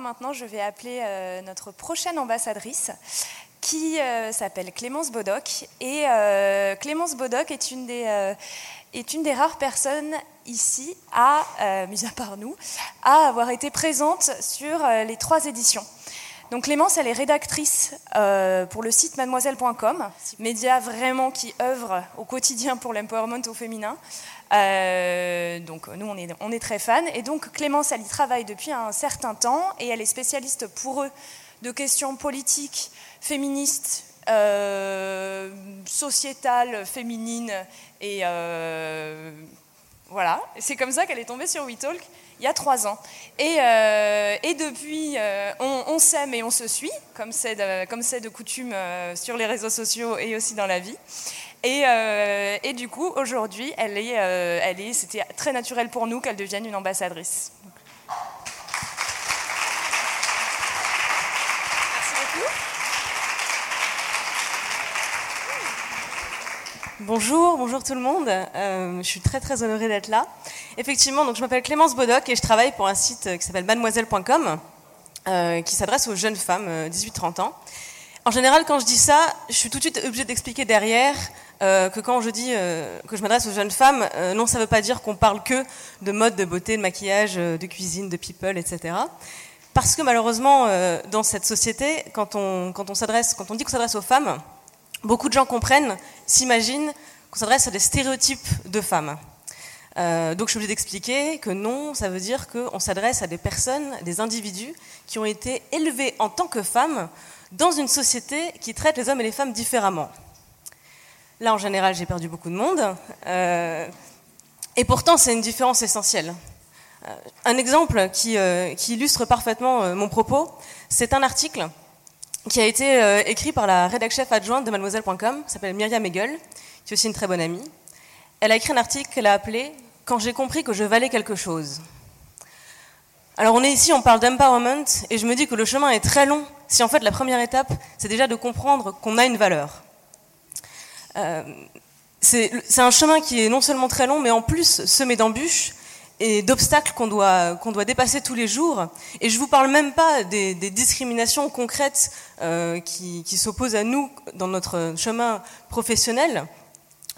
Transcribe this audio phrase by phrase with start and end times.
[0.00, 2.90] Maintenant, je vais appeler euh, notre prochaine ambassadrice
[3.60, 5.68] qui euh, s'appelle Clémence Bodoc.
[5.80, 8.34] Et euh, Clémence Bodoc est une des...
[8.94, 10.14] est une des rares personnes
[10.46, 11.44] ici, à,
[11.88, 12.54] mis à part nous,
[13.02, 15.84] à avoir été présente sur les trois éditions.
[16.52, 17.96] Donc Clémence, elle est rédactrice
[18.70, 20.08] pour le site mademoiselle.com,
[20.38, 23.96] média vraiment qui œuvre au quotidien pour l'empowerment au féminin.
[24.52, 27.06] Euh, donc nous, on est, très fans.
[27.14, 31.02] Et donc Clémence, elle y travaille depuis un certain temps et elle est spécialiste pour
[31.02, 31.10] eux
[31.62, 35.50] de questions politiques, féministes, euh,
[35.84, 37.52] sociétales, féminines.
[38.00, 39.32] Et euh,
[40.08, 42.00] voilà, c'est comme ça qu'elle est tombée sur WeTalk
[42.38, 42.98] il y a trois ans.
[43.38, 48.28] Et, euh, et depuis, euh, on, s'aime et on se suit, comme c'est de, de
[48.28, 50.96] coutume euh, sur les réseaux sociaux et aussi dans la vie.
[51.62, 51.82] Et,
[52.62, 56.64] et du coup, aujourd'hui, elle est, elle est, c'était très naturel pour nous qu'elle devienne
[56.64, 57.50] une ambassadrice.
[61.94, 62.75] Merci beaucoup.
[67.06, 68.26] Bonjour, bonjour tout le monde.
[68.28, 70.26] Euh, je suis très très honorée d'être là.
[70.76, 73.64] Effectivement, donc je m'appelle Clémence Bodoc et je travaille pour un site euh, qui s'appelle
[73.64, 74.58] mademoiselle.com
[75.28, 77.52] euh, qui s'adresse aux jeunes femmes euh, 18-30 ans.
[78.24, 81.14] En général, quand je dis ça, je suis tout de suite obligée d'expliquer derrière
[81.62, 84.58] euh, que quand je dis euh, que je m'adresse aux jeunes femmes, euh, non, ça
[84.58, 85.62] ne veut pas dire qu'on parle que
[86.02, 88.96] de mode, de beauté, de maquillage, euh, de cuisine, de people, etc.
[89.74, 93.70] Parce que malheureusement, euh, dans cette société, quand on, quand on quand on dit qu'on
[93.70, 94.40] s'adresse aux femmes,
[95.06, 95.96] beaucoup de gens comprennent,
[96.26, 96.92] s'imaginent
[97.30, 99.16] qu'on s'adresse à des stéréotypes de femmes.
[99.98, 103.38] Euh, donc je suis obligée d'expliquer que non, ça veut dire qu'on s'adresse à des
[103.38, 104.74] personnes, des individus
[105.06, 107.08] qui ont été élevés en tant que femmes
[107.52, 110.10] dans une société qui traite les hommes et les femmes différemment.
[111.40, 112.80] Là, en général, j'ai perdu beaucoup de monde.
[113.26, 113.88] Euh,
[114.76, 116.34] et pourtant, c'est une différence essentielle.
[117.06, 118.36] Euh, un exemple qui,
[118.88, 120.50] illustre parfaitement mon propos,
[120.88, 121.68] c'est un article
[122.48, 126.30] qui a été euh, écrit par la rédac chef adjointe de mademoiselle.com, s'appelle Myriam Hegel,
[126.84, 127.64] qui est aussi une très bonne amie.
[128.40, 129.72] Elle a écrit un article qu'elle a appelé
[130.04, 131.80] Quand j'ai compris que je valais quelque chose.
[133.36, 136.00] Alors on est ici, on parle d'empowerment, et je me dis que le chemin est
[136.00, 139.36] très long si en fait la première étape, c'est déjà de comprendre qu'on a une
[139.36, 139.82] valeur.
[141.16, 141.42] Euh,
[142.20, 145.74] c'est un chemin qui est non seulement très long, mais en plus semé d'embûches
[146.20, 148.86] et d'obstacles qu'on doit, dépasser tous les jours.
[149.20, 152.10] Et je vous parle même pas des, discriminations concrètes
[152.42, 156.46] euh, qui, s'opposent à nous dans notre chemin professionnel.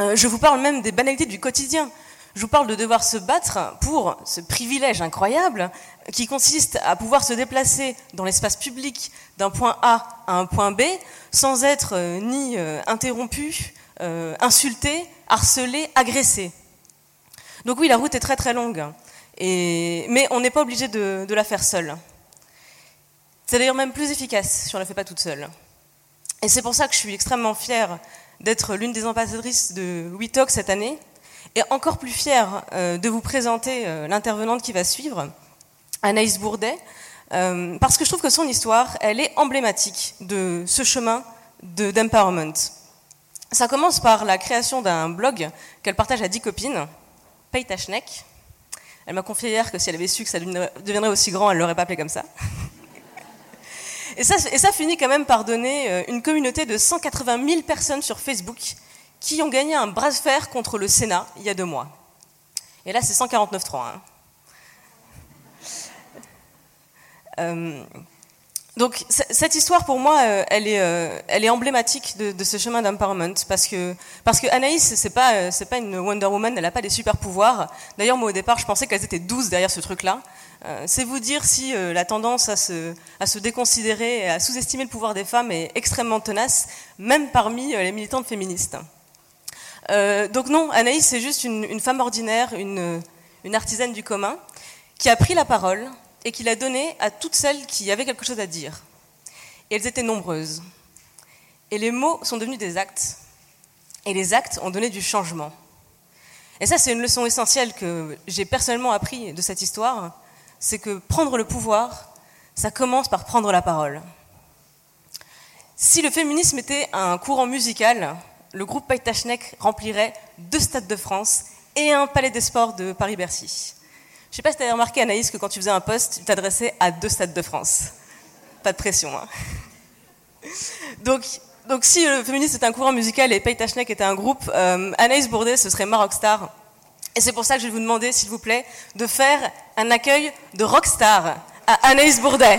[0.00, 1.91] Euh, je vous parle même des banalités du quotidien.
[2.34, 5.70] Je vous parle de devoir se battre pour ce privilège incroyable
[6.12, 10.70] qui consiste à pouvoir se déplacer dans l'espace public d'un point A à un point
[10.70, 10.82] B
[11.32, 12.56] sans être euh, ni
[12.87, 13.75] interrompu,
[14.41, 16.53] insulté, harcelé, agressé.
[17.64, 18.84] Donc oui, la route est très très longue,
[19.41, 21.96] mais on n'est pas obligé de, la faire seul.
[23.46, 25.48] C'est d'ailleurs même plus efficace si on ne la fait pas toute seule.
[26.42, 27.98] Et c'est pour ça que je suis extrêmement fière
[28.41, 30.98] d'être l'une des ambassadrices de WeTalk cette année,
[31.54, 35.28] et encore plus fière euh, de vous présenter euh, l'intervenante qui va suivre,
[36.02, 36.76] Anaïs Bourdet,
[37.32, 41.25] euh, parce que je trouve que son histoire, elle est emblématique de ce chemin
[41.62, 42.54] de- d'empowerment.
[43.50, 45.48] Ça commence par la création d'un blog
[45.82, 46.86] qu'elle partage à 10 copines,
[47.50, 48.04] Paye ta schneck.
[49.06, 51.59] Elle m'a confié hier que si elle avait su que ça deviendrait aussi grand, elle
[51.59, 52.25] l'aurait pas appelé comme ça.
[54.16, 58.19] Et ça, finit quand même par donner euh, une communauté de 180 000 personnes sur
[58.19, 58.58] Facebook
[59.20, 61.88] qui ont gagné un bras de fer contre le Sénat il y a deux mois.
[62.84, 63.76] Et là, c'est 149.3.
[63.76, 64.00] Hein.
[67.38, 67.84] Euh,
[68.78, 72.80] donc cette histoire pour moi, euh, elle, est, euh, elle est emblématique de, ce chemin
[72.80, 76.62] d'empowerment parce que parce que Anaïs c'est pas euh, c'est pas une Wonder Woman, elle
[76.62, 77.72] n'a pas des super pouvoirs.
[77.98, 80.20] D'ailleurs moi au départ je pensais qu'elles étaient 12 derrière ce truc-là.
[80.86, 84.90] C'est vous dire si la tendance à se à se déconsidérer, et à sous-estimer le
[84.90, 88.76] pouvoir des femmes est extrêmement tenace, même parmi les militantes féministes.
[89.88, 93.00] Donc non, Anaïs c'est juste une, une femme ordinaire, une
[93.44, 94.36] une artisane du commun
[94.98, 95.88] qui a pris la parole
[96.28, 98.82] et qui l'a donnée à toutes celles qui avaient quelque chose à dire.
[99.70, 100.62] Et elles étaient nombreuses.
[101.70, 103.16] Et les mots sont devenus des actes.
[104.04, 105.50] Et les actes ont donné du changement.
[106.60, 110.20] Et ça, c'est une leçon essentielle que j'ai personnellement appris de cette histoire,
[110.58, 112.12] c'est que prendre le pouvoir,
[112.54, 114.02] ça commence par prendre la parole.
[115.76, 118.16] Si le féminisme était un courant musical,
[118.52, 123.77] le groupe Paytachnek remplirait deux stades de France et un palais des sports de Paris-Bercy.
[124.30, 126.19] Je ne sais pas si tu as remarqué, Anaïs, que quand tu faisais un poste,
[126.19, 127.84] tu t'adressais à deux stades de France.
[128.62, 129.10] Pas de pression.
[129.16, 129.26] Hein.
[131.04, 131.22] Donc,
[131.69, 135.28] donc, si le féminisme est un courant musical et Paytachnek était un groupe, euh, Anaïs
[135.28, 136.50] Bourdet, ce serait ma rockstar.
[137.14, 138.64] Et c'est pour ça que je vais vous demander, s'il vous plaît,
[138.94, 139.38] de faire
[139.76, 141.36] un accueil de rockstar
[141.66, 142.58] à Anaïs Bourdet.